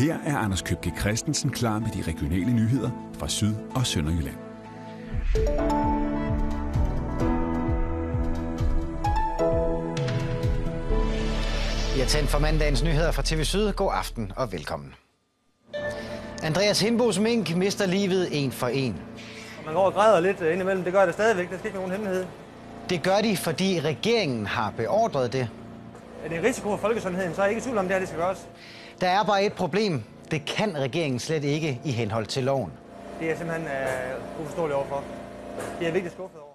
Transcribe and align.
Her 0.00 0.18
er 0.26 0.36
Anders 0.36 0.62
Købke 0.62 0.92
Christensen 1.00 1.50
klar 1.50 1.78
med 1.78 1.88
de 1.88 2.10
regionale 2.10 2.52
nyheder 2.52 2.90
fra 3.18 3.28
Syd- 3.28 3.54
og 3.74 3.86
Sønderjylland. 3.86 4.36
Jeg 11.98 12.08
tændt 12.08 12.30
for 12.30 12.38
mandagens 12.38 12.84
nyheder 12.84 13.12
fra 13.12 13.22
TV 13.22 13.44
Syd. 13.44 13.72
God 13.72 13.90
aften 13.94 14.32
og 14.36 14.52
velkommen. 14.52 14.94
Andreas 16.42 16.80
Hindbos 16.80 17.18
mink 17.18 17.56
mister 17.56 17.86
livet 17.86 18.28
en 18.44 18.52
for 18.52 18.66
en. 18.66 18.96
Man 19.64 19.74
går 19.74 19.86
og 19.86 19.92
græder 19.92 20.20
lidt 20.20 20.40
øh, 20.40 20.52
indimellem. 20.52 20.84
Det 20.84 20.92
gør 20.92 21.04
det 21.04 21.14
stadigvæk. 21.14 21.50
Det 21.50 21.58
skal 21.58 21.68
ikke 21.68 21.78
nogen 21.78 21.92
hemmelighed. 21.92 22.26
Det 22.90 23.02
gør 23.02 23.20
de, 23.22 23.36
fordi 23.36 23.80
regeringen 23.80 24.46
har 24.46 24.72
beordret 24.76 25.32
det. 25.32 25.48
Er 26.24 26.28
det 26.28 26.38
en 26.38 26.44
risiko 26.44 26.68
for 26.68 26.76
folkesundheden, 26.76 27.34
så 27.34 27.40
er 27.40 27.44
jeg 27.44 27.50
ikke 27.50 27.60
i 27.60 27.62
tvivl 27.62 27.78
om, 27.78 27.84
det 27.84 27.92
her 27.92 27.98
det 27.98 28.08
skal 28.08 28.20
gøres. 28.20 28.46
Der 29.00 29.08
er 29.08 29.22
bare 29.22 29.44
et 29.44 29.52
problem. 29.52 30.02
Det 30.30 30.44
kan 30.44 30.76
regeringen 30.76 31.20
slet 31.20 31.44
ikke 31.44 31.80
i 31.84 31.90
henhold 31.90 32.26
til 32.26 32.44
loven. 32.44 32.72
Det 33.20 33.30
er 33.30 33.36
simpelthen 33.36 33.66
uh, 33.66 34.42
uforståeligt 34.42 34.76
overfor. 34.76 35.04
Det 35.78 35.88
er 35.88 35.92
virkelig 35.92 36.12
skuffet 36.12 36.40
over. 36.40 36.50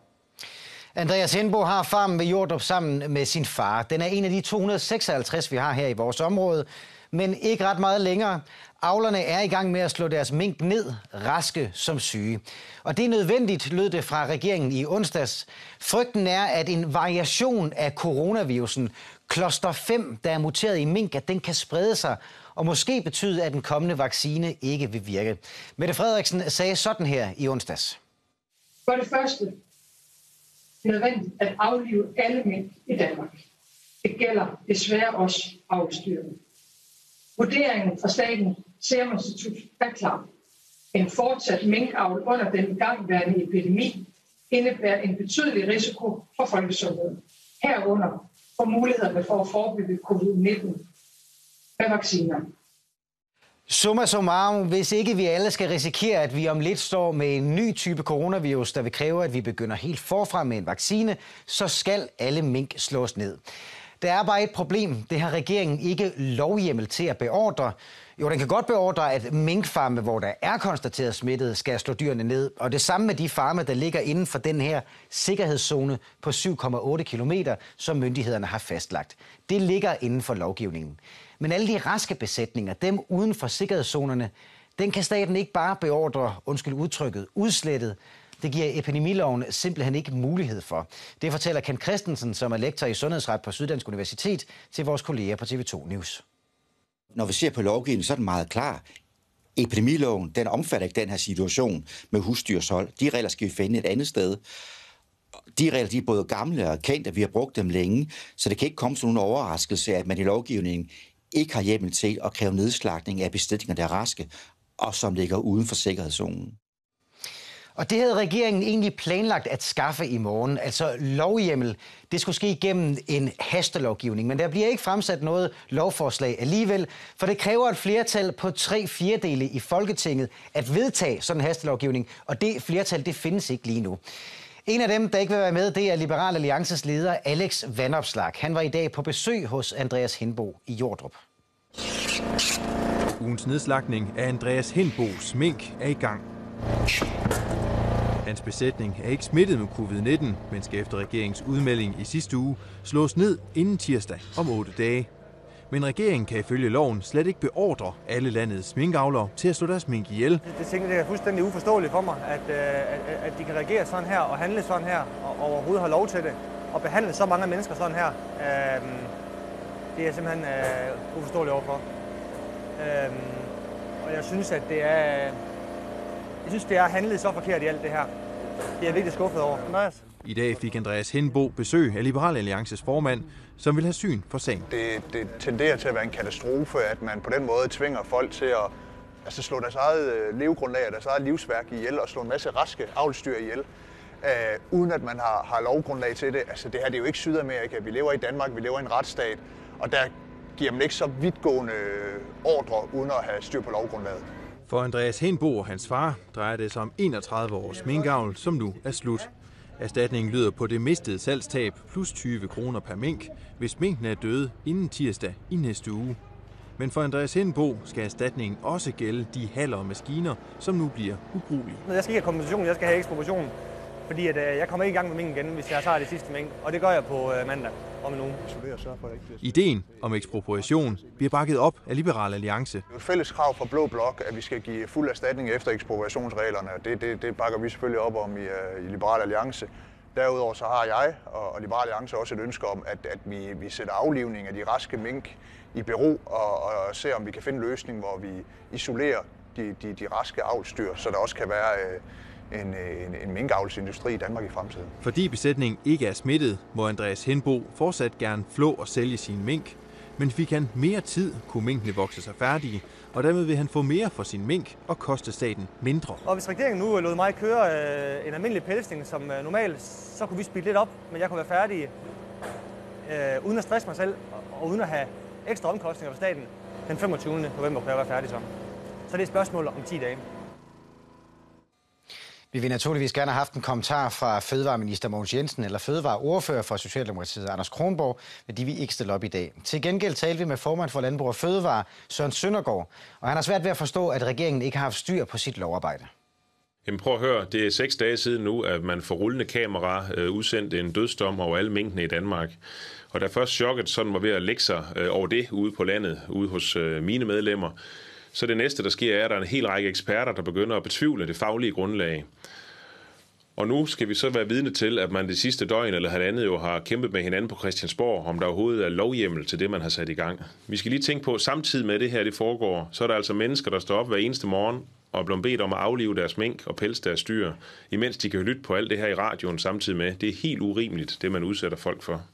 Andreas 0.96 1.34
Hindbo 1.34 1.64
har 1.64 1.84
farmen 1.84 2.20
ved 2.20 2.26
Jordrup 2.26 2.62
sammen 2.62 3.14
med 3.14 3.26
sin 3.26 3.46
far. 3.46 3.84
Den 3.84 4.02
er 4.02 4.06
en 4.06 4.26
af 4.26 4.30
de 4.30 4.42
256, 4.42 5.52
vi 5.52 5.58
har 5.58 5.74
her 5.74 5.88
i 5.88 5.94
vores 5.94 6.22
område, 6.22 6.66
men 7.12 7.34
ikke 7.34 7.66
ret 7.66 7.80
meget 7.80 8.02
længere. 8.02 8.42
Avlerne 8.82 9.22
er 9.22 9.42
i 9.42 9.48
gang 9.48 9.72
med 9.72 9.82
at 9.82 9.92
slå 9.92 10.08
deres 10.08 10.32
mink 10.32 10.62
ned, 10.62 10.94
raske 11.14 11.72
som 11.74 12.00
syge. 12.00 12.40
Og 12.84 12.98
det 12.98 13.06
er 13.06 13.10
nødvendigt, 13.10 13.72
lød 13.72 13.90
det 13.90 14.04
fra 14.04 14.26
regeringen 14.26 14.72
i 14.72 14.86
onsdags. 14.86 15.46
Frygten 15.80 16.28
er, 16.28 16.44
at 16.44 16.70
en 16.70 16.94
variation 16.94 17.74
af 17.76 17.92
coronavirusen, 17.92 18.90
kloster 19.28 19.72
5, 19.72 20.18
der 20.24 20.32
er 20.32 20.38
muteret 20.38 20.78
i 20.78 20.86
mink, 20.86 21.16
at 21.16 21.28
den 21.28 21.40
kan 21.40 21.54
sprede 21.54 21.96
sig 21.96 22.18
og 22.56 22.66
måske 22.66 23.02
betyde, 23.02 23.44
at 23.44 23.54
den 23.54 23.62
kommende 23.62 23.98
vaccine 23.98 24.56
ikke 24.62 24.92
vil 24.92 25.08
virke. 25.08 25.38
Mette 25.78 25.94
Frederiksen 25.94 26.50
sagde 26.50 26.76
sådan 26.76 27.06
her 27.06 27.30
i 27.38 27.48
onsdags. 27.48 28.00
For 28.86 28.92
det 28.92 29.08
første, 29.08 29.46
det 29.46 30.90
er 30.90 30.92
nødvendigt 30.92 31.34
at 31.40 31.56
aflive 31.60 32.14
alle 32.18 32.44
mink 32.44 32.72
i 32.88 32.96
Danmark. 32.96 33.38
Det 34.04 34.16
gælder 34.20 34.62
desværre 34.68 35.16
også 35.16 35.52
afstyret. 35.70 36.38
Vurderingen 37.38 38.00
fra 38.02 38.10
Staten 38.10 38.56
Serum 38.82 39.12
Institut 39.12 39.58
er 39.82 39.90
klar. 39.90 40.28
En 40.94 41.10
fortsat 41.10 41.68
minkavl 41.68 42.24
under 42.26 42.52
den 42.52 42.72
igangværende 42.72 43.44
epidemi 43.44 44.08
indebærer 44.52 45.02
en 45.02 45.16
betydelig 45.16 45.68
risiko 45.68 46.26
for 46.38 46.46
folkesundheden. 46.46 47.22
Herunder 47.64 48.30
på 48.60 48.66
mulighederne 48.66 49.24
for 49.24 49.42
at 49.42 49.48
forebygge 49.48 50.00
covid-19 50.10 50.66
med 51.80 51.90
vacciner. 51.90 52.40
Summa 53.68 54.06
summarum, 54.06 54.68
hvis 54.68 54.92
ikke 54.92 55.16
vi 55.16 55.26
alle 55.26 55.52
skal 55.52 55.70
risikere, 55.70 56.24
at 56.24 56.36
vi 56.36 56.48
om 56.48 56.60
lidt 56.60 56.80
står 56.80 57.12
med 57.12 57.38
en 57.38 57.56
ny 57.56 57.76
type 57.76 58.04
coronavirus, 58.04 58.74
der 58.74 58.82
vil 58.82 58.92
kræve, 58.92 59.24
at 59.24 59.34
vi 59.34 59.42
begynder 59.42 59.76
helt 59.76 60.00
forfra 60.00 60.44
med 60.44 60.58
en 60.58 60.66
vaccine, 60.66 61.18
så 61.46 61.68
skal 61.68 62.10
alle 62.20 62.42
mink 62.42 62.74
slås 62.78 63.18
ned. 63.18 63.38
Der 64.02 64.12
er 64.12 64.24
bare 64.24 64.44
et 64.44 64.52
problem. 64.52 65.04
Det 65.10 65.20
har 65.20 65.32
regeringen 65.32 65.80
ikke 65.80 66.14
lovhjemmel 66.18 66.88
til 66.88 67.06
at 67.06 67.18
beordre. 67.18 67.72
Jo, 68.18 68.30
den 68.30 68.40
kan 68.40 68.48
godt 68.48 68.66
beordre, 68.68 69.14
at 69.14 69.34
minkfarme, 69.34 70.02
hvor 70.02 70.20
der 70.20 70.34
er 70.42 70.58
konstateret 70.58 71.16
smittet, 71.16 71.58
skal 71.58 71.80
slå 71.80 71.94
dyrene 71.94 72.24
ned. 72.24 72.52
Og 72.60 72.72
det 72.72 72.82
samme 72.82 73.08
med 73.08 73.16
de 73.16 73.30
farme, 73.30 73.64
der 73.64 73.74
ligger 73.74 74.00
inden 74.00 74.26
for 74.26 74.40
den 74.40 74.62
her 74.62 74.82
sikkerhedszone 75.10 76.00
på 76.22 76.30
7,8 76.30 77.04
km, 77.04 77.32
som 77.78 77.98
myndighederne 77.98 78.46
har 78.46 78.58
fastlagt. 78.58 79.16
Det 79.50 79.62
ligger 79.62 79.96
inden 80.02 80.22
for 80.22 80.34
lovgivningen. 80.34 81.00
Men 81.40 81.52
alle 81.52 81.68
de 81.68 81.78
raske 81.78 82.16
besætninger, 82.16 82.74
dem 82.74 83.00
uden 83.10 83.36
for 83.36 83.48
sikkerhedszonerne, 83.48 84.30
den 84.80 84.92
kan 84.92 85.04
staten 85.04 85.36
ikke 85.36 85.52
bare 85.52 85.76
beordre, 85.82 86.36
undskyld 86.46 86.74
udtrykket, 86.74 87.28
udslettet. 87.36 87.96
Det 88.42 88.52
giver 88.52 88.68
epidemiloven 88.74 89.44
simpelthen 89.50 89.96
ikke 89.96 90.12
mulighed 90.12 90.62
for. 90.62 90.88
Det 91.22 91.32
fortæller 91.32 91.62
Ken 91.62 91.82
Christensen, 91.82 92.34
som 92.34 92.52
er 92.52 92.58
lektor 92.58 92.88
i 92.88 92.94
sundhedsret 92.94 93.42
på 93.42 93.52
Syddansk 93.52 93.88
Universitet, 93.88 94.46
til 94.72 94.86
vores 94.86 95.02
kolleger 95.02 95.36
på 95.36 95.46
TV2 95.46 95.90
News. 95.90 96.24
Når 97.16 97.26
vi 97.26 97.34
ser 97.34 97.50
på 97.50 97.62
lovgivningen, 97.62 98.04
så 98.04 98.14
er 98.14 98.16
den 98.16 98.26
meget 98.26 98.50
klar. 98.50 98.84
Epidemiloven, 99.58 100.30
den 100.30 100.48
omfatter 100.48 100.88
ikke 100.88 101.02
den 101.02 101.10
her 101.10 101.18
situation 101.18 101.88
med 102.12 102.20
husdyrshold. 102.20 102.90
De 103.00 103.10
regler 103.10 103.30
skal 103.30 103.48
vi 103.48 103.54
finde 103.54 103.80
et 103.80 103.86
andet 103.86 104.08
sted. 104.08 104.38
De 105.60 105.70
regler, 105.70 105.90
de 105.90 105.98
er 105.98 106.02
både 106.08 106.24
gamle 106.24 106.70
og 106.70 106.82
kendte, 106.82 107.16
vi 107.16 107.22
har 107.22 107.28
brugt 107.28 107.56
dem 107.56 107.70
længe, 107.70 108.12
så 108.38 108.50
det 108.50 108.58
kan 108.58 108.66
ikke 108.66 108.76
komme 108.76 108.98
som 108.98 109.10
nogen 109.10 109.30
overraskelse, 109.30 109.96
at 109.96 110.08
man 110.08 110.18
i 110.18 110.24
lovgivningen 110.24 110.90
ikke 111.32 111.54
har 111.54 111.62
hjemmel 111.62 111.92
til 111.92 112.20
at 112.24 112.34
kræve 112.34 112.56
nedslagning 112.56 113.22
af 113.22 113.32
bestillinger, 113.32 113.76
der 113.76 113.84
er 113.84 113.92
raske, 113.92 114.30
og 114.78 114.96
som 114.96 115.14
ligger 115.14 115.38
uden 115.38 115.66
for 115.66 115.76
sikkerhedszonen. 115.76 116.54
Og 117.76 117.90
det 117.90 118.00
havde 118.00 118.16
regeringen 118.16 118.64
egentlig 118.64 118.96
planlagt 118.96 119.48
at 119.48 119.64
skaffe 119.64 120.08
i 120.08 120.18
morgen, 120.18 120.58
altså 120.58 120.96
lovhjemmel. 121.00 121.76
Det 122.12 122.22
skulle 122.22 122.36
ske 122.36 122.58
gennem 122.62 122.98
en 123.08 123.32
hastelovgivning, 123.40 124.28
men 124.28 124.40
der 124.40 124.48
bliver 124.48 124.68
ikke 124.68 124.84
fremsat 124.84 125.24
noget 125.24 125.52
lovforslag 125.70 126.36
alligevel, 126.40 126.88
for 127.18 127.26
det 127.26 127.38
kræver 127.38 127.70
et 127.70 127.78
flertal 127.78 128.32
på 128.32 128.52
tre 128.52 128.88
fjerdedele 128.88 129.46
i 129.46 129.60
Folketinget 129.60 130.30
at 130.54 130.76
vedtage 130.76 131.22
sådan 131.22 131.42
en 131.42 131.48
hastelovgivning, 131.48 132.08
og 132.26 132.42
det 132.42 132.62
flertal 132.62 133.06
det 133.06 133.16
findes 133.16 133.50
ikke 133.50 133.68
lige 133.68 133.82
nu. 133.82 133.98
En 134.66 134.82
af 134.82 134.88
dem, 134.88 135.10
der 135.10 135.20
ikke 135.20 135.34
vil 135.34 135.42
være 135.42 135.52
med, 135.52 135.72
det 135.72 135.92
er 135.92 135.96
Liberal 135.96 136.36
Alliances 136.36 136.86
leder 136.86 137.18
Alex 137.26 137.64
Vandopslag. 137.68 138.32
Han 138.36 138.56
var 138.56 138.62
i 138.62 138.68
dag 138.68 138.92
på 138.92 139.02
besøg 139.02 139.46
hos 139.46 139.74
Andreas 139.74 140.16
Hindbo 140.16 140.60
i 140.68 140.74
Jordrup. 140.74 141.14
Ugens 143.22 143.48
nedslagning 143.48 144.14
af 144.18 144.28
Andreas 144.28 144.72
Hindbos 144.72 145.36
mink 145.36 145.74
er 145.82 145.88
i 145.88 145.94
gang. 145.94 146.22
Hans 148.26 148.42
besætning 148.42 149.02
er 149.04 149.10
ikke 149.10 149.26
smittet 149.26 149.60
med 149.60 149.68
covid-19, 149.68 150.26
men 150.52 150.64
skal 150.64 150.80
efter 150.80 150.98
regeringens 150.98 151.44
udmelding 151.48 151.96
i 152.02 152.04
sidste 152.04 152.38
uge 152.38 152.56
slås 152.84 153.18
ned 153.18 153.38
inden 153.56 153.78
tirsdag 153.78 154.20
om 154.38 154.50
8 154.50 154.72
dage. 154.78 155.10
Men 155.70 155.86
regeringen 155.86 156.26
kan 156.26 156.40
ifølge 156.40 156.70
loven 156.70 157.02
slet 157.02 157.28
ikke 157.28 157.40
beordre 157.40 157.94
alle 158.10 158.30
landets 158.30 158.76
minkavlere 158.76 159.30
til 159.36 159.48
at 159.48 159.56
slå 159.56 159.68
deres 159.68 159.88
mink 159.88 160.12
ihjel. 160.12 160.32
Det, 160.32 160.42
det, 160.58 160.68
tænker, 160.68 160.88
det 160.88 160.98
er 161.00 161.06
fuldstændig 161.06 161.44
uforståeligt 161.44 161.92
for 161.92 162.02
mig, 162.02 162.16
øh, 162.28 162.34
at, 162.34 162.42
at, 162.50 163.24
at 163.24 163.34
de 163.38 163.44
kan 163.44 163.56
reagere 163.56 163.86
sådan 163.86 164.10
her 164.10 164.20
og 164.20 164.38
handle 164.38 164.64
sådan 164.64 164.88
her, 164.88 165.00
og, 165.24 165.50
overhovedet 165.50 165.82
har 165.82 165.90
lov 165.90 166.08
til 166.08 166.24
det, 166.24 166.34
og 166.74 166.82
behandle 166.82 167.14
så 167.14 167.26
mange 167.26 167.48
mennesker 167.48 167.76
sådan 167.76 167.96
her. 167.96 168.08
Øh, 168.08 168.82
det 169.98 170.08
er 170.08 170.14
simpelthen 170.14 170.46
øh, 170.46 171.18
uforståeligt 171.18 171.54
overfor. 171.54 171.82
Øh, 172.82 173.12
og 174.06 174.14
jeg 174.14 174.24
synes, 174.24 174.52
at 174.52 174.62
det 174.70 174.84
er... 174.84 175.32
Jeg 176.46 176.52
synes, 176.52 176.66
det 176.66 176.78
er 176.78 176.88
handlet 176.88 177.20
så 177.20 177.32
forkert 177.32 177.64
i 177.64 177.66
alt 177.66 177.82
det 177.82 177.92
her. 177.92 178.06
Det 178.58 178.82
er 178.82 178.86
jeg 178.86 178.94
virkelig 178.94 179.14
skuffet 179.14 179.42
over. 179.42 179.58
Andreas? 179.68 180.04
I 180.26 180.34
dag 180.34 180.58
fik 180.58 180.76
Andreas 180.76 181.10
Hindbo 181.12 181.48
besøg 181.48 181.94
af 181.98 182.04
Liberal 182.04 182.38
Alliances 182.38 182.82
formand, 182.82 183.24
som 183.58 183.76
vil 183.76 183.84
have 183.84 183.94
syn 183.94 184.22
for 184.30 184.38
sagen. 184.38 184.64
Det, 184.72 185.02
det 185.14 185.28
tenderer 185.40 185.78
til 185.78 185.88
at 185.88 185.96
være 185.96 186.04
en 186.04 186.10
katastrofe, 186.10 186.80
at 186.80 187.02
man 187.02 187.22
på 187.22 187.30
den 187.30 187.46
måde 187.46 187.68
tvinger 187.70 188.04
folk 188.04 188.32
til 188.32 188.46
at 188.46 188.72
altså 189.26 189.42
slå 189.42 189.60
deres 189.60 189.76
eget 189.76 190.14
øh, 190.14 190.40
levegrundlag 190.40 190.86
og 190.88 190.92
deres 190.92 191.06
eget 191.06 191.22
livsværk 191.22 191.66
ihjel 191.72 192.00
og 192.00 192.10
slå 192.10 192.22
en 192.22 192.30
masse 192.30 192.50
raske 192.50 192.86
avlstyr 192.96 193.38
ihjel, 193.38 193.60
øh, 194.24 194.32
uden 194.72 194.92
at 194.92 195.04
man 195.04 195.20
har, 195.20 195.46
har 195.46 195.62
lovgrundlag 195.62 196.16
til 196.16 196.34
det. 196.34 196.44
Altså 196.48 196.70
det 196.70 196.80
her 196.84 196.90
det 196.90 196.96
er 196.96 197.00
jo 197.00 197.06
ikke 197.06 197.20
Sydamerika, 197.20 197.80
vi 197.80 197.92
lever 197.92 198.12
i 198.12 198.18
Danmark, 198.18 198.56
vi 198.56 198.62
lever 198.62 198.80
i 198.80 198.82
en 198.82 198.92
retsstat, 198.92 199.38
og 199.80 199.92
der 199.92 200.04
giver 200.58 200.72
man 200.72 200.82
ikke 200.82 200.96
så 200.96 201.08
vidtgående 201.08 201.74
ordre 202.44 202.94
uden 202.94 203.12
at 203.12 203.24
have 203.24 203.42
styr 203.42 203.62
på 203.62 203.70
lovgrundlaget. 203.70 204.24
For 204.68 204.82
Andreas 204.82 205.20
Henbo 205.20 205.58
og 205.58 205.66
hans 205.66 205.88
far 205.88 206.16
drejer 206.36 206.58
det 206.58 206.72
sig 206.72 206.82
om 206.82 206.92
31 206.98 207.56
års 207.56 207.86
minkavl, 207.86 208.36
som 208.36 208.54
nu 208.54 208.74
er 208.84 208.92
slut. 208.92 209.30
Erstatningen 209.80 210.34
lyder 210.34 210.52
på 210.52 210.68
det 210.68 210.82
mistede 210.82 211.20
salgstab 211.20 211.74
plus 211.92 212.14
20 212.14 212.48
kroner 212.48 212.80
per 212.80 212.96
mink, 212.96 213.28
hvis 213.58 213.80
minken 213.80 214.06
er 214.06 214.16
døde 214.16 214.52
inden 214.66 214.90
tirsdag 214.90 215.36
i 215.50 215.56
næste 215.56 215.92
uge. 215.92 216.18
Men 216.78 216.92
for 216.92 217.02
Andreas 217.02 217.34
Hindbo 217.34 217.78
skal 217.84 218.04
erstatningen 218.04 218.58
også 218.64 218.92
gælde 218.92 219.26
de 219.34 219.50
haller 219.54 219.78
og 219.78 219.86
maskiner, 219.86 220.36
som 220.60 220.76
nu 220.76 220.92
bliver 220.96 221.16
ubrugelige. 221.36 221.78
Jeg 221.88 222.04
skal 222.04 222.16
ikke 222.16 222.26
have 222.26 222.34
kompensation, 222.34 222.66
jeg 222.66 222.76
skal 222.76 222.88
have 222.88 222.98
ekspropriation. 222.98 223.50
Fordi 224.08 224.28
at, 224.28 224.38
øh, 224.38 224.58
jeg 224.58 224.68
kommer 224.68 224.84
ikke 224.84 224.94
i 224.94 224.98
gang 224.98 225.08
med 225.08 225.16
mink 225.16 225.38
igen, 225.38 225.46
hvis 225.46 225.72
jeg 225.72 225.84
tager 225.84 226.00
det 226.00 226.08
sidste 226.08 226.32
mink. 226.32 226.50
Og 226.64 226.74
det 226.74 226.82
gør 226.82 226.90
jeg 226.90 227.06
på 227.06 227.34
øh, 227.34 227.48
mandag 227.48 227.72
om 228.04 228.14
en 228.14 228.20
uge. 228.20 228.34
Ideen 229.42 229.86
om 230.02 230.14
ekspropriation 230.14 231.00
bliver 231.18 231.30
bakket 231.30 231.60
op 231.60 231.76
af 231.90 231.96
Liberal 231.96 232.34
Alliance. 232.34 232.78
Det 232.78 232.84
er 232.92 232.96
et 232.96 233.02
fælles 233.02 233.32
krav 233.32 233.56
fra 233.56 233.66
Blå 233.66 233.88
Blok, 233.88 234.24
at 234.28 234.36
vi 234.36 234.42
skal 234.42 234.62
give 234.62 234.88
fuld 234.88 235.10
erstatning 235.10 235.50
efter 235.50 235.72
ekspropriationsreglerne. 235.72 236.70
Det, 236.84 237.02
det, 237.02 237.22
det 237.22 237.38
bakker 237.38 237.60
vi 237.60 237.70
selvfølgelig 237.70 238.00
op 238.00 238.16
om 238.16 238.38
i, 238.38 238.42
uh, 238.42 238.86
i 238.86 238.88
Liberal 238.88 239.22
Alliance. 239.22 239.70
Derudover 240.16 240.54
så 240.54 240.66
har 240.66 240.84
jeg 240.84 241.16
og, 241.26 241.54
og 241.54 241.62
Liberal 241.62 241.82
Alliance 241.82 242.18
også 242.18 242.36
et 242.36 242.40
ønske 242.42 242.68
om, 242.68 242.84
at, 242.88 242.98
at 243.06 243.20
vi, 243.26 243.54
vi 243.54 243.70
sætter 243.70 243.94
aflivning 243.94 244.48
af 244.48 244.54
de 244.54 244.64
raske 244.64 244.98
mink 244.98 245.38
i 245.74 245.82
bero 245.82 246.20
og, 246.26 246.64
og 246.64 246.96
ser, 246.96 247.16
om 247.16 247.26
vi 247.26 247.32
kan 247.32 247.42
finde 247.42 247.58
en 247.58 247.64
løsning, 247.70 248.00
hvor 248.00 248.18
vi 248.18 248.30
isolerer 248.72 249.20
de, 249.56 249.76
de, 249.82 249.94
de 249.94 250.08
raske 250.12 250.44
avlstyr, 250.44 250.96
så 250.96 251.10
der 251.10 251.18
også 251.18 251.36
kan 251.36 251.50
være 251.50 251.96
uh, 251.96 252.02
en, 252.54 252.68
en, 252.68 253.16
en 253.24 253.34
minkavlsindustri 253.34 254.14
i 254.14 254.18
Danmark 254.18 254.46
i 254.46 254.50
fremtiden. 254.50 254.86
Fordi 255.02 255.28
besætningen 255.28 255.78
ikke 255.86 256.08
er 256.08 256.14
smittet, 256.14 256.58
må 256.74 256.88
Andreas 256.88 257.26
Hindbo 257.26 257.64
fortsat 257.76 258.18
gerne 258.18 258.44
flå 258.50 258.72
og 258.72 258.88
sælge 258.88 259.18
sin 259.18 259.46
mink. 259.46 259.76
Men 260.18 260.32
fik 260.32 260.52
han 260.52 260.70
mere 260.74 261.02
tid, 261.02 261.34
kunne 261.48 261.66
minkene 261.66 261.96
vokse 261.96 262.22
sig 262.22 262.34
færdige, 262.40 262.84
og 263.14 263.24
dermed 263.24 263.44
vil 263.44 263.58
han 263.58 263.68
få 263.68 263.82
mere 263.82 264.10
for 264.10 264.24
sin 264.24 264.48
mink 264.48 264.78
og 264.88 265.00
koste 265.00 265.32
staten 265.32 265.68
mindre. 265.82 266.16
Og 266.26 266.34
hvis 266.34 266.50
regeringen 266.50 266.80
nu 266.80 267.00
lod 267.00 267.16
mig 267.16 267.36
køre 267.36 267.72
øh, 267.72 268.28
en 268.28 268.34
almindelig 268.34 268.64
pelsning 268.64 269.08
som 269.08 269.32
øh, 269.32 269.44
normalt, 269.44 269.82
så 270.18 270.26
kunne 270.26 270.38
vi 270.38 270.44
speede 270.44 270.66
lidt 270.66 270.78
op, 270.78 270.90
men 271.12 271.22
jeg 271.22 271.30
kunne 271.30 271.38
være 271.38 271.46
færdig 271.46 271.90
øh, 273.12 273.46
uden 273.46 273.58
at 273.58 273.64
stresse 273.64 273.88
mig 273.88 273.96
selv 273.96 274.16
og, 274.32 274.62
og 274.62 274.68
uden 274.68 274.82
at 274.82 274.88
have 274.88 275.08
ekstra 275.48 275.70
omkostninger 275.70 276.12
for 276.14 276.18
staten. 276.18 276.44
Den 276.88 276.98
25. 276.98 277.34
november 277.58 277.80
kunne 277.82 277.90
jeg 277.90 277.98
være 277.98 278.08
færdig 278.08 278.30
så. 278.30 278.36
Så 279.08 279.12
det 279.12 279.18
er 279.18 279.24
et 279.24 279.28
spørgsmål 279.28 279.68
om 279.68 279.74
10 279.86 279.98
dage. 279.98 280.18
Vi 282.56 282.60
vil 282.60 282.70
naturligvis 282.70 283.14
gerne 283.14 283.32
have 283.32 283.38
haft 283.38 283.54
en 283.54 283.62
kommentar 283.62 284.10
fra 284.10 284.40
Fødevareminister 284.40 285.10
Mogens 285.10 285.34
Jensen 285.34 285.64
eller 285.64 285.80
Fødevareordfører 285.80 286.62
for 286.62 286.78
Socialdemokratiet 286.78 287.50
Anders 287.50 287.70
Kronborg, 287.70 288.20
men 288.48 288.58
de 288.58 288.66
vil 288.66 288.82
ikke 288.82 288.94
stille 288.94 289.14
op 289.14 289.24
i 289.24 289.28
dag. 289.28 289.54
Til 289.64 289.82
gengæld 289.82 290.14
talte 290.14 290.38
vi 290.38 290.46
med 290.46 290.58
formand 290.58 290.90
for 290.90 291.02
Landbrug 291.02 291.28
og 291.28 291.36
Fødevare, 291.36 291.84
Søren 292.10 292.32
Søndergaard, 292.32 292.92
og 293.22 293.28
han 293.28 293.38
har 293.38 293.42
svært 293.42 293.64
ved 293.64 293.72
at 293.72 293.78
forstå, 293.78 294.08
at 294.08 294.24
regeringen 294.24 294.62
ikke 294.62 294.78
har 294.78 294.84
haft 294.84 294.96
styr 294.96 295.26
på 295.26 295.38
sit 295.38 295.58
lovarbejde. 295.58 296.06
Jamen 296.88 297.00
prøv 297.00 297.14
at 297.14 297.20
høre, 297.20 297.46
det 297.52 297.66
er 297.66 297.70
seks 297.70 297.96
dage 297.96 298.18
siden 298.18 298.44
nu, 298.44 298.62
at 298.62 298.84
man 298.84 299.02
for 299.02 299.16
rullende 299.16 299.46
kamera 299.46 300.06
øh, 300.18 300.32
udsendte 300.32 300.80
en 300.80 300.92
dødsdom 300.92 301.40
over 301.40 301.58
alle 301.58 301.72
minkene 301.72 302.04
i 302.04 302.08
Danmark. 302.08 302.50
Og 303.10 303.22
da 303.22 303.28
først 303.28 303.54
chokket 303.54 303.90
sådan 303.90 304.14
var 304.14 304.20
ved 304.20 304.32
at 304.32 304.42
lægge 304.42 304.62
sig 304.62 304.84
øh, 304.96 305.08
over 305.12 305.28
det 305.28 305.52
ude 305.52 305.72
på 305.72 305.84
landet, 305.84 306.22
ude 306.30 306.50
hos 306.50 306.76
øh, 306.76 307.04
mine 307.04 307.26
medlemmer, 307.26 307.72
så 308.36 308.46
det 308.46 308.58
næste, 308.58 308.84
der 308.84 308.90
sker, 308.90 309.16
er, 309.16 309.24
at 309.24 309.30
der 309.30 309.36
er 309.36 309.42
en 309.42 309.48
hel 309.48 309.68
række 309.68 309.90
eksperter, 309.90 310.32
der 310.32 310.42
begynder 310.42 310.76
at 310.78 310.84
betvivle 310.84 311.28
det 311.28 311.36
faglige 311.36 311.72
grundlag. 311.72 312.26
Og 313.56 313.68
nu 313.68 313.86
skal 313.86 314.10
vi 314.10 314.14
så 314.14 314.30
være 314.30 314.48
vidne 314.48 314.70
til, 314.70 315.00
at 315.00 315.12
man 315.12 315.28
det 315.28 315.38
sidste 315.38 315.66
døgn 315.66 315.94
eller 315.94 316.10
halvandet 316.10 316.46
jo 316.46 316.58
har 316.58 316.80
kæmpet 316.80 317.14
med 317.14 317.22
hinanden 317.22 317.48
på 317.48 317.56
Christiansborg, 317.56 318.26
om 318.26 318.40
der 318.40 318.46
overhovedet 318.46 318.86
er 318.86 318.90
lovhjemmel 318.90 319.46
til 319.46 319.60
det, 319.60 319.70
man 319.70 319.82
har 319.82 319.90
sat 319.90 320.10
i 320.10 320.14
gang. 320.14 320.42
Vi 320.68 320.78
skal 320.78 320.92
lige 320.92 321.02
tænke 321.02 321.24
på, 321.24 321.34
at 321.34 321.42
samtidig 321.42 321.86
med 321.86 322.00
det 322.00 322.12
her 322.12 322.24
det 322.24 322.34
foregår, 322.34 322.90
så 322.92 323.04
er 323.04 323.08
der 323.08 323.16
altså 323.16 323.34
mennesker, 323.34 323.72
der 323.72 323.80
står 323.80 323.96
op 323.96 324.08
hver 324.08 324.18
eneste 324.18 324.48
morgen 324.48 324.84
og 325.12 325.22
er 325.22 325.26
blevet 325.26 325.44
bedt 325.44 325.62
om 325.62 325.74
at 325.74 325.80
aflive 325.80 326.16
deres 326.16 326.38
mink 326.38 326.62
og 326.66 326.76
pelse 326.76 327.02
deres 327.02 327.24
dyr, 327.24 327.54
imens 327.92 328.18
de 328.18 328.30
kan 328.30 328.40
lytte 328.40 328.62
på 328.62 328.76
alt 328.76 328.90
det 328.90 328.98
her 328.98 329.08
i 329.08 329.16
radioen 329.16 329.60
samtidig 329.60 329.98
med. 329.98 330.16
Det 330.16 330.30
er 330.30 330.34
helt 330.34 330.62
urimeligt, 330.62 331.18
det 331.22 331.32
man 331.32 331.44
udsætter 331.44 331.78
folk 331.78 332.02
for. 332.02 332.26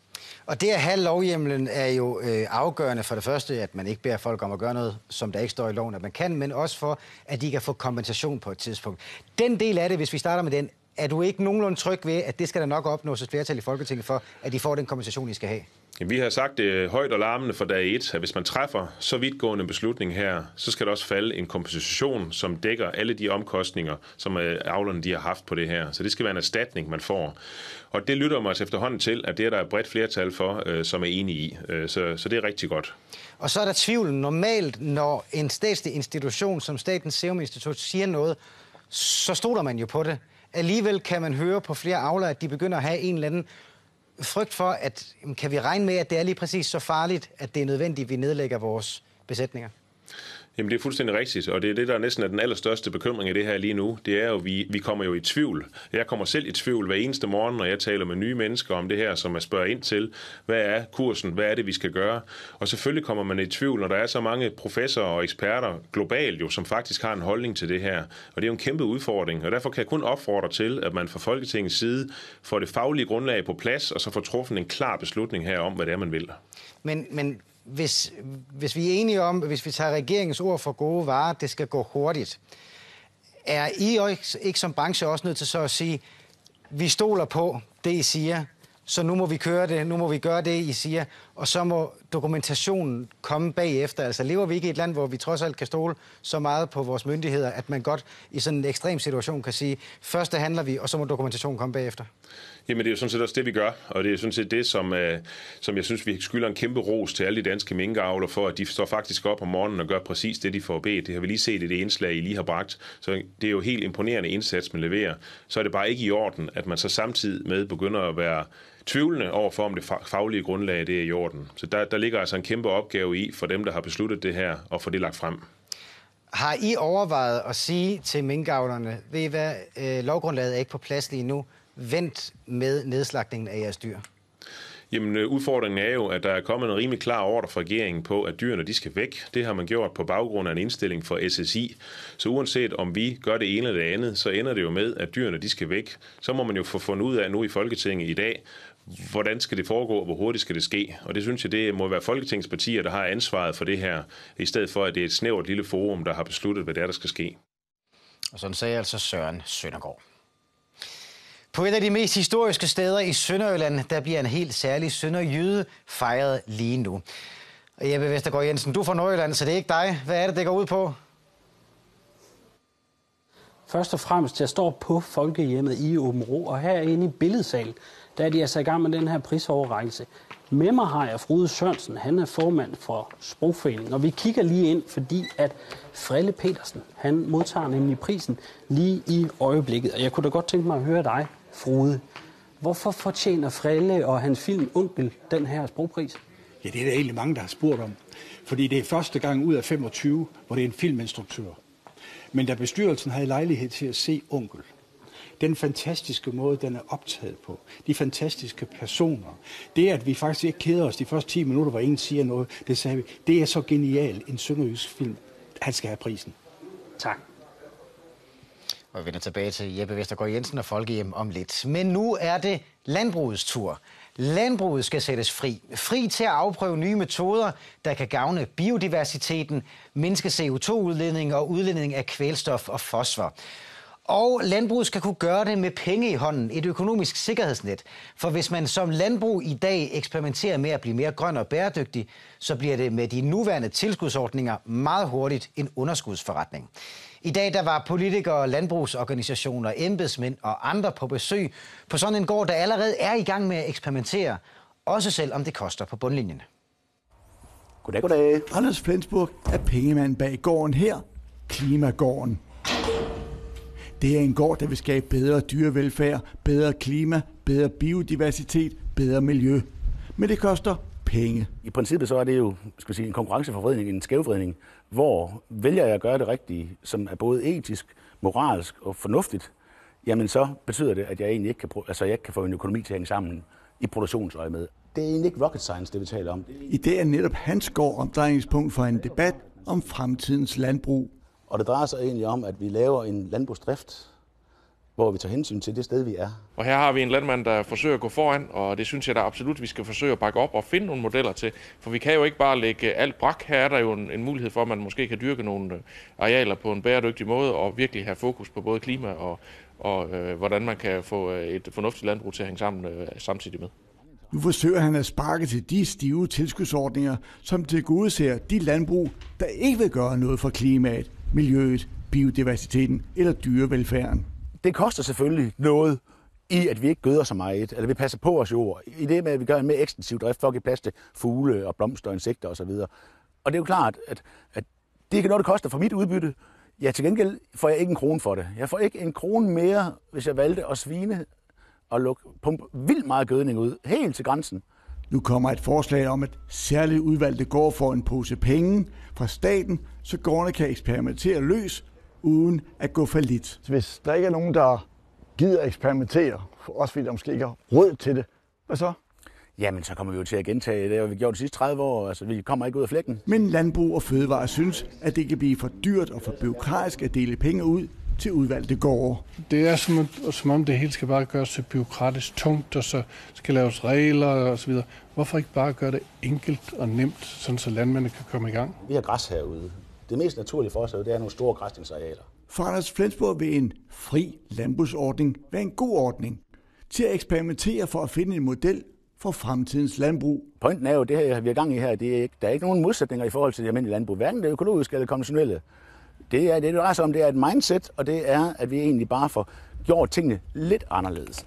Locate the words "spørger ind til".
59.41-60.13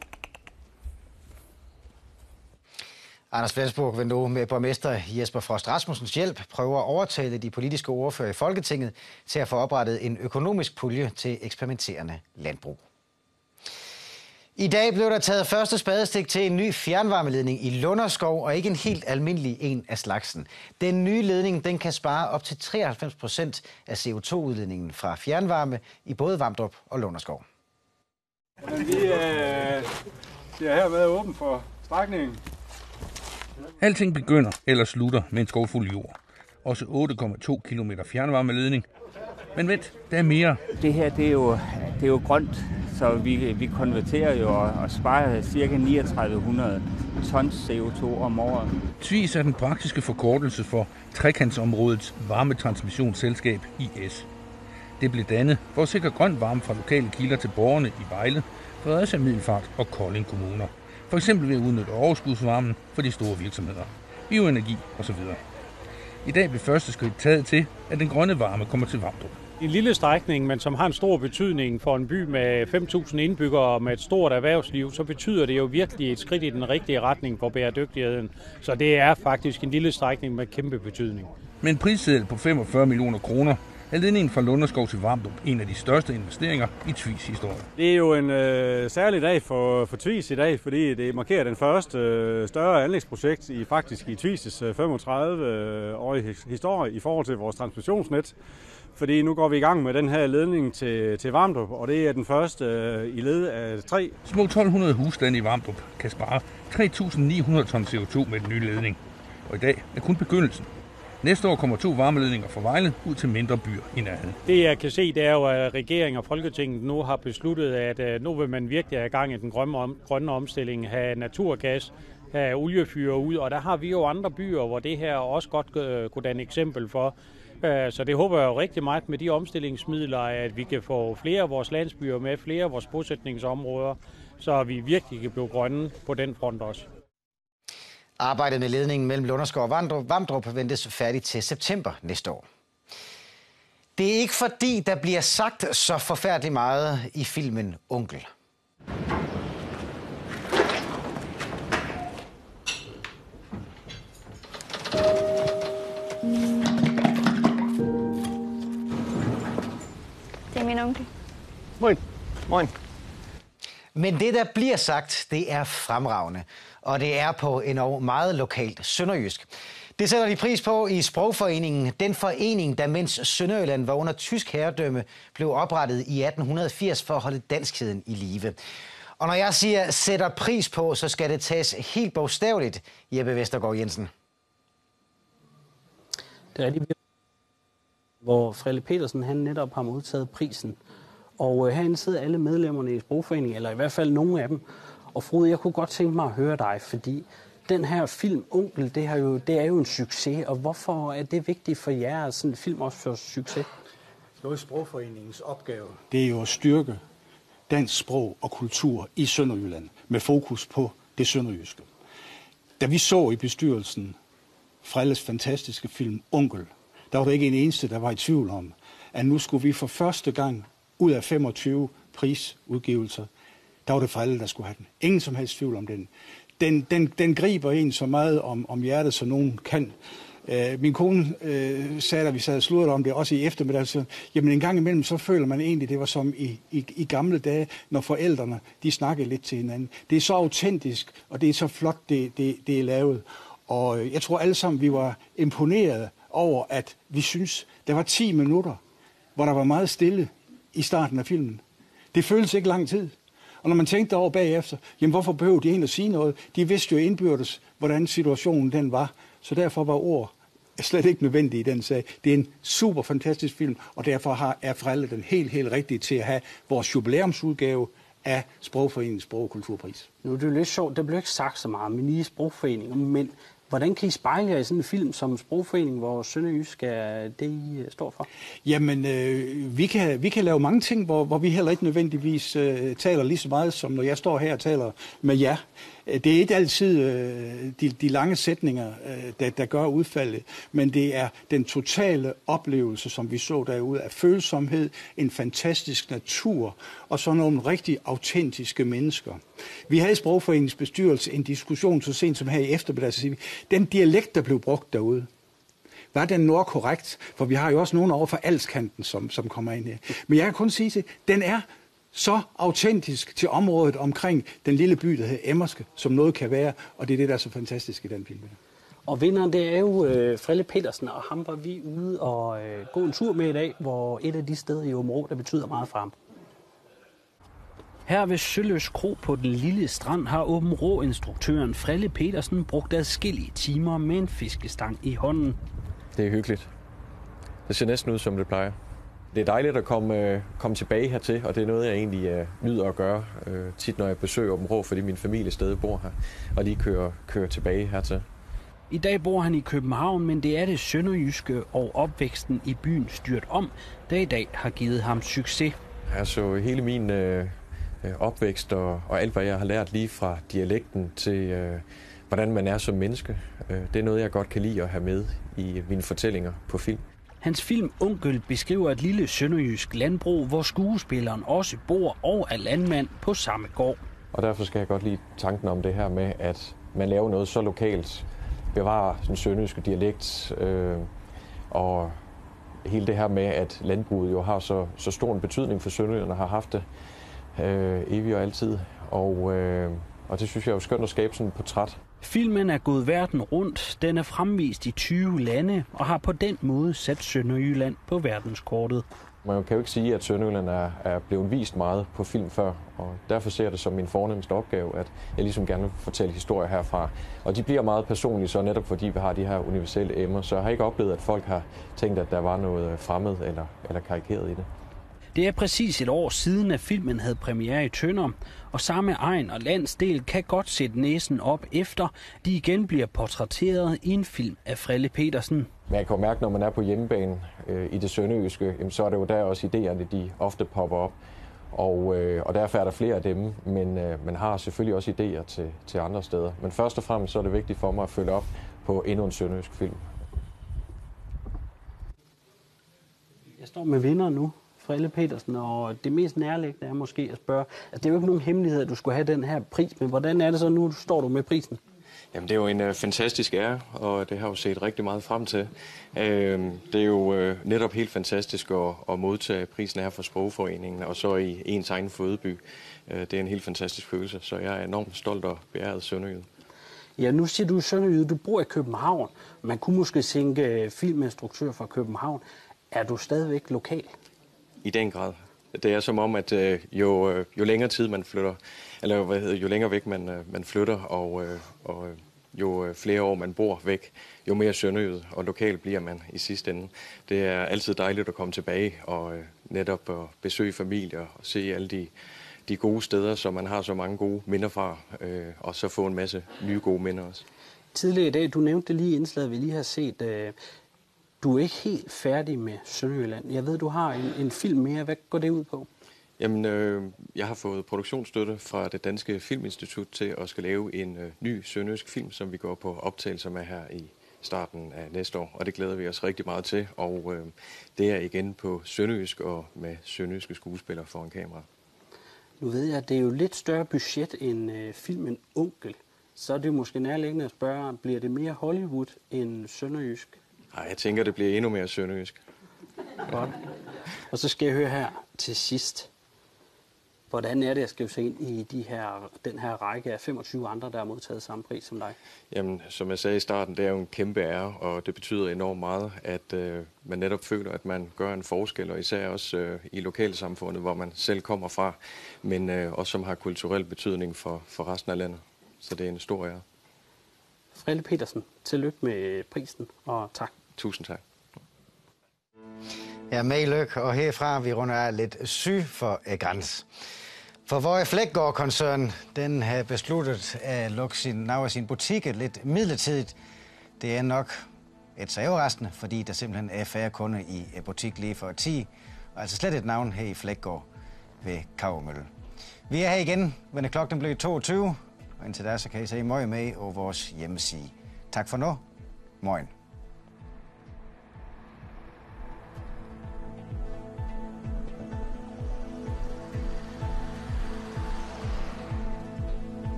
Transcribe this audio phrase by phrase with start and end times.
[3.33, 7.89] Anders Flensburg vil nu med borgmester Jesper Frost Rasmussens hjælp prøve at overtale de politiske
[7.89, 8.93] ordfører i Folketinget
[9.27, 12.79] til at få oprettet en økonomisk pulje til eksperimenterende landbrug.
[14.57, 18.69] I dag blev der taget første spadestik til en ny fjernvarmeledning i Lunderskov, og ikke
[18.69, 20.47] en helt almindelig en af slagsen.
[20.81, 26.15] Den nye ledning den kan spare op til 93 procent af CO2-udledningen fra fjernvarme i
[26.15, 27.45] både Vamdrup og Lunderskov.
[28.69, 32.39] Vi øh, er hermed åben for strækningen.
[33.81, 36.21] Alting begynder eller slutter med en skovfuld jord.
[36.65, 38.85] Også 8,2 km fjernvarmeledning.
[39.57, 40.57] Men vent, der er mere.
[40.83, 41.53] Det her det er, jo,
[41.95, 42.65] det er jo grønt,
[42.99, 45.67] så vi, vi konverterer jo og, og sparer ca.
[45.67, 46.83] 3900
[47.31, 48.69] tons CO2 om året.
[49.01, 54.27] TVIS er den praktiske forkortelse for trekantsområdets varmetransmissionsselskab IS.
[55.01, 58.43] Det blev dannet for at sikre grøn varme fra lokale kilder til borgerne i Vejle,
[58.83, 60.67] Fredericia Middelfart og Kolding kommuner.
[61.09, 63.85] For eksempel ved at udnytte overskudsvarmen for de store virksomheder,
[64.29, 65.15] bioenergi osv.
[66.27, 69.44] I dag bliver første skridt taget til, at den grønne varme kommer til Vamdrup.
[69.65, 73.63] En lille strækning, men som har en stor betydning for en by med 5.000 indbyggere
[73.63, 77.01] og med et stort erhvervsliv, så betyder det jo virkelig et skridt i den rigtige
[77.01, 78.31] retning for bæredygtigheden.
[78.61, 81.27] Så det er faktisk en lille strækning med kæmpe betydning.
[81.61, 83.55] Med en prisseddel på 45 millioner kroner
[83.93, 87.57] er ledningen fra Lunderskov til Vamdrup en af de største investeringer i Tvis historie.
[87.77, 91.45] Det er jo en øh, særlig dag for, for Tvis i dag, fordi det markerer
[91.45, 97.37] den første øh, større anlægsprojekt i faktisk i Tvis' 35-årige øh, historie i forhold til
[97.37, 98.35] vores transmissionsnet.
[98.97, 102.09] Fordi nu går vi i gang med den her ledning til, til Varmdrup, og det
[102.09, 104.11] er den første øh, i led af tre.
[104.25, 108.99] Små 1200 husstande i Varmdrup kan spare 3.900 ton CO2 med den nye ledning.
[109.51, 110.65] Og i dag er kun begyndelsen.
[111.23, 114.35] Næste år kommer to varmeledninger fra Vejle ud til mindre byer i nærheden.
[114.47, 118.01] Det jeg kan se, det er jo, at regeringen og Folketinget nu har besluttet, at
[118.01, 121.93] øh, nu vil man virkelig have gang i den grønne, om, grønne omstilling, have naturgas,
[122.33, 125.77] have oliefyre ud, og der har vi jo andre byer, hvor det her også godt
[125.77, 127.17] øh, kunne danne eksempel for.
[127.65, 131.15] Øh, så det håber jeg jo rigtig meget med de omstillingsmidler, at vi kan få
[131.15, 133.95] flere af vores landsbyer med, flere af vores bosætningsområder,
[134.39, 136.85] så vi virkelig kan blive grønne på den front også.
[138.19, 142.47] Arbejdet med ledningen mellem Lunderskov og Vamdrup, Vamdrup ventes færdigt til september næste år.
[143.99, 148.27] Det er ikke fordi, der bliver sagt så forfærdeligt meget i filmen Onkel.
[160.75, 161.07] Min onkel.
[161.81, 161.99] Moin.
[162.49, 162.69] Moin.
[163.95, 166.45] Men det, der bliver sagt, det er fremragende.
[166.83, 169.47] Og det er på en meget lokalt sønderjysk.
[169.99, 171.93] Det sætter de pris på i Sprogforeningen.
[172.01, 175.05] Den forening, der mens Sønderjylland var under tysk herredømme,
[175.35, 178.55] blev oprettet i 1880 for at holde danskheden i live.
[179.19, 183.77] Og når jeg siger sætter pris på, så skal det tages helt bogstaveligt, Jeppe Vestergaard
[183.77, 184.09] Jensen.
[186.57, 186.94] Det er rigtigt,
[188.25, 190.77] hvor Frelle Petersen han netop har modtaget prisen.
[191.39, 194.61] Og øh, herinde sidder alle medlemmerne i Sprogforeningen, eller i hvert fald nogle af dem.
[195.15, 197.25] Og Frode, jeg kunne godt tænke mig at høre dig, fordi
[197.69, 200.47] den her film Onkel, det, har jo, det er jo en succes.
[200.47, 203.67] Og hvorfor er det vigtigt for jer, at sådan en film også får succes?
[204.43, 206.99] Noget Sprogforeningens opgave, det er jo at styrke
[207.71, 211.83] dansk sprog og kultur i Sønderjylland, med fokus på det sønderjyske.
[212.81, 214.17] Da vi så i bestyrelsen
[214.83, 216.67] Frelles fantastiske film Onkel,
[217.15, 218.73] der var der ikke en eneste, der var i tvivl om,
[219.13, 220.65] at nu skulle vi for første gang
[220.99, 223.27] ud af 25 prisudgivelser,
[223.87, 224.87] der var det for alle, der skulle have den.
[225.01, 226.09] Ingen som helst tvivl om den.
[226.61, 229.93] Den, den, den griber en så meget om, om hjertet, som nogen kan.
[230.49, 233.87] Øh, min kone øh, sagde, da vi sad og sludrede om det, også i eftermiddag,
[233.87, 234.05] så,
[234.35, 237.39] jamen en gang imellem, så føler man egentlig, det var som i, i, i gamle
[237.39, 239.89] dage, når forældrene, de snakkede lidt til hinanden.
[240.11, 243.23] Det er så autentisk, og det er så flot, det, det, det er lavet.
[243.67, 248.03] Og øh, jeg tror alle sammen, vi var imponeret over, at vi synes, der var
[248.03, 248.75] 10 minutter,
[249.35, 250.29] hvor der var meget stille
[250.75, 251.61] i starten af filmen.
[252.15, 253.09] Det føles ikke lang tid.
[253.63, 256.37] Og når man tænkte over bagefter, jamen hvorfor behøvede de egentlig at sige noget?
[256.57, 259.13] De vidste jo indbyrdes, hvordan situationen den var.
[259.41, 260.35] Så derfor var ord
[260.81, 262.05] slet ikke nødvendige i den sag.
[262.25, 265.99] Det er en super fantastisk film, og derfor har, er Frelle den helt, helt rigtige
[265.99, 267.89] til at have vores jubilæumsudgave
[268.25, 270.11] af Sprogforeningens Sprog- og Kulturpris.
[270.23, 272.97] Nu er det jo lidt sjovt, det blev ikke sagt så meget men i sprogforeninger,
[272.97, 273.31] men
[273.75, 277.51] Hvordan kan I spejle jer i sådan en film som Sprogforening, hvor Sønderjysk er det,
[277.51, 278.27] I øh, står for?
[278.67, 282.57] Jamen, øh, vi, kan, vi kan lave mange ting, hvor, hvor vi heller ikke nødvendigvis
[282.57, 284.91] øh, taler lige så meget, som når jeg står her og taler
[285.23, 285.57] med jer.
[286.07, 290.43] Øh, det er ikke altid øh, de, de lange sætninger, øh, der, der gør udfaldet,
[290.73, 296.77] men det er den totale oplevelse, som vi så derude af følsomhed, en fantastisk natur
[297.09, 299.35] og så nogle rigtig autentiske mennesker.
[299.89, 303.37] Vi havde i Sprogforeningens bestyrelse en diskussion så sent som her i eftermiddag, så vi,
[303.71, 305.27] den dialekt, der blev brugt derude,
[306.15, 307.19] var den nordkorrekt?
[307.37, 309.97] For vi har jo også nogen over for alskanten, som, som kommer ind her.
[310.27, 311.61] Men jeg kan kun sige til, den er
[312.15, 316.73] så autentisk til området omkring den lille by, der hedder Emmerske, som noget kan være,
[316.99, 318.41] og det er det, der er så fantastisk i den film.
[319.07, 322.87] Og vinderen, det er jo øh, Frille Petersen, og ham var vi ude og øh,
[322.93, 325.67] gå en tur med i dag, hvor et af de steder i Områ, der betyder
[325.67, 326.13] meget for ham.
[328.07, 333.53] Her ved Søløs Kro på den lille strand har Åben Rå-instruktøren Frille Petersen brugt adskillige
[333.55, 335.57] timer med en fiskestang i hånden.
[336.17, 336.69] Det er hyggeligt.
[337.69, 338.73] Det ser næsten ud, som det plejer.
[339.35, 342.27] Det er dejligt at komme, øh, komme tilbage hertil, og det er noget, jeg egentlig
[342.27, 345.81] øh, nyder at gøre øh, tit, når jeg besøger Åben Rå, fordi min familie stadig
[345.81, 346.11] bor her,
[346.57, 348.23] og lige kører, kører tilbage hertil.
[348.91, 353.07] I dag bor han i København, men det er det sønderjyske og opvæksten i byen
[353.09, 353.71] styrt om,
[354.11, 355.75] der i dag har givet ham succes.
[356.17, 357.47] Altså hele min øh,
[358.05, 361.81] Øh, opvækst og, og alt, hvad jeg har lært lige fra dialekten til, øh,
[362.29, 363.37] hvordan man er som menneske.
[363.71, 365.25] Øh, det er noget, jeg godt kan lide at have med
[365.57, 366.99] i mine fortællinger på film.
[367.45, 373.09] Hans film Onkel beskriver et lille sønderjysk landbrug, hvor skuespilleren også bor og er landmand
[373.23, 373.97] på samme gård.
[374.33, 377.49] Og derfor skal jeg godt lide tanken om det her med, at man laver noget
[377.49, 378.27] så lokalt,
[378.75, 380.97] bevarer den sønderjyske dialekt, øh,
[381.71, 382.11] og
[382.87, 386.35] hele det her med, at landbruget jo har så, så stor en betydning for sønderjyderne,
[386.35, 386.83] har haft det
[387.65, 388.79] øh, evigt og altid.
[389.11, 389.91] Og øh,
[390.29, 391.99] Og det synes jeg er jo skønt at skabe sådan et portræt.
[392.25, 396.59] Filmen er gået verden rundt, den er fremvist i 20 lande og har på den
[396.61, 399.05] måde sat Sønderjylland på verdenskortet.
[399.47, 402.73] Man kan jo ikke sige, at Sønderjylland er, er blevet vist meget på film før,
[402.99, 406.33] og derfor ser jeg det som min fornemmeste opgave, at jeg ligesom gerne vil fortælle
[406.33, 407.09] historier herfra.
[407.45, 410.55] Og de bliver meget personlige, så netop fordi vi har de her universelle emner, så
[410.55, 411.63] jeg har ikke oplevet, at folk har
[411.97, 414.65] tænkt, at der var noget fremmed eller, eller karikeret i det.
[415.37, 418.31] Det er præcis et år siden, at filmen havde premiere i Tønder,
[418.75, 422.09] og samme egen og landsdel kan godt sætte næsen op efter,
[422.45, 425.67] de igen bliver portrætteret i en film af Frelle Petersen.
[425.91, 429.05] Jeg kan jo mærke, når man er på hjemmebane øh, i det sønderjyske, jamen, så
[429.05, 431.13] er det jo der også idéerne, de ofte popper op.
[431.73, 435.11] Og, øh, og derfor er der flere af dem, men øh, man har selvfølgelig også
[435.11, 436.53] idéer til, til andre steder.
[436.63, 438.45] Men først og fremmest så er det vigtigt for mig at følge op
[438.87, 439.97] på endnu en sønderjysk film.
[443.61, 444.53] Jeg står med vinder nu,
[444.87, 448.27] Frelle Petersen, og det mest nærliggende er måske at spørge, altså det er jo ikke
[448.27, 450.93] nogen hemmelighed, at du skulle have den her pris, men hvordan er det så nu,
[450.93, 451.79] står du med prisen?
[452.35, 455.05] Jamen, det er jo en uh, fantastisk ære, og det har jeg jo set rigtig
[455.05, 455.69] meget frem til.
[456.13, 461.03] Uh, det er jo uh, netop helt fantastisk at, at modtage prisen her fra Sprogforeningen,
[461.03, 462.59] og så i ens egen fødeby.
[463.07, 466.41] Uh, det er en helt fantastisk følelse, så jeg er enormt stolt og beæret Sønderjyd.
[467.19, 469.29] Ja, nu siger du Sønderjyd, du bor i København.
[469.63, 472.41] Man kunne måske tænke filminstruktør fra København.
[472.91, 474.05] Er du stadigvæk lokal?
[474.85, 475.33] I den grad.
[475.83, 478.55] Det er som om, at øh, jo, øh, jo længere tid man flytter,
[479.03, 482.17] eller hvad hedder, jo længere væk man, øh, man flytter, og, øh, og øh,
[482.55, 484.13] jo øh, flere år man bor væk,
[484.49, 486.89] jo mere sønderjyd og lokal bliver man i sidste ende.
[487.29, 491.75] Det er altid dejligt at komme tilbage og øh, netop at besøge familie og se
[491.75, 492.07] alle de,
[492.69, 496.07] de gode steder, som man har så mange gode minder fra, øh, og så få
[496.07, 497.45] en masse nye gode minder også.
[497.95, 500.53] Tidligere i dag, du nævnte det lige i indslaget, vi lige har set, øh,
[501.45, 503.53] du er ikke helt færdig med Sønderjylland.
[503.53, 505.05] Jeg ved, du har en, en film mere.
[505.05, 505.87] Hvad går det ud på?
[506.41, 507.03] Jamen, øh,
[507.37, 511.63] jeg har fået produktionsstøtte fra det Danske Filminstitut til at skal lave en øh, ny
[511.63, 515.67] sønderjysk film, som vi går på optagelse med her i starten af næste år, og
[515.67, 516.89] det glæder vi os rigtig meget til.
[516.97, 517.47] Og øh,
[517.99, 521.63] det er igen på sønderjysk og med sønderjyske skuespillere foran kamera.
[522.61, 525.95] Nu ved jeg, at det er jo lidt større budget end øh, filmen Onkel.
[526.35, 530.41] Så er det jo måske nærliggende at spørge, bliver det mere Hollywood end sønderjysk?
[530.75, 532.43] Nej, jeg tænker, det bliver endnu mere sønderjysk.
[533.31, 533.51] Godt.
[534.31, 536.11] Og så skal jeg høre her til sidst.
[537.31, 540.69] Hvordan er det at skrive sig ind i de her, den her række af 25
[540.69, 542.15] andre, der har modtaget samme pris som dig?
[542.53, 545.49] Jamen, som jeg sagde i starten, det er jo en kæmpe ære, og det betyder
[545.49, 549.57] enormt meget, at øh, man netop føler, at man gør en forskel, og især også
[549.57, 551.93] øh, i lokalsamfundet, hvor man selv kommer fra,
[552.43, 555.41] men øh, også som har kulturel betydning for, for resten af landet.
[555.79, 556.61] Så det er en stor ære.
[557.75, 560.53] Frelle Petersen, tillykke med prisen, og tak.
[560.77, 561.21] Tusind tak.
[563.33, 566.87] Ja, med lykke, og herfra vi runder af lidt syg for eh, græns.
[567.67, 573.37] For hvor Flækgaard-koncern, den har besluttet at lukke sin, af sin butik lidt midlertidigt.
[574.01, 574.53] Det er nok
[575.17, 575.41] et så
[575.93, 578.87] fordi der simpelthen er færre kunder i eh, butik lige for 10,
[579.35, 580.85] og altså slet et navn her i Flækgaard
[581.45, 582.27] ved Kavremølle.
[582.91, 584.97] Vi er her igen, når klokken blev 22,
[585.41, 587.91] og indtil da så kan I se møg med på vores hjemmeside.
[588.33, 588.79] Tak for nu.
[589.41, 589.74] Morgen.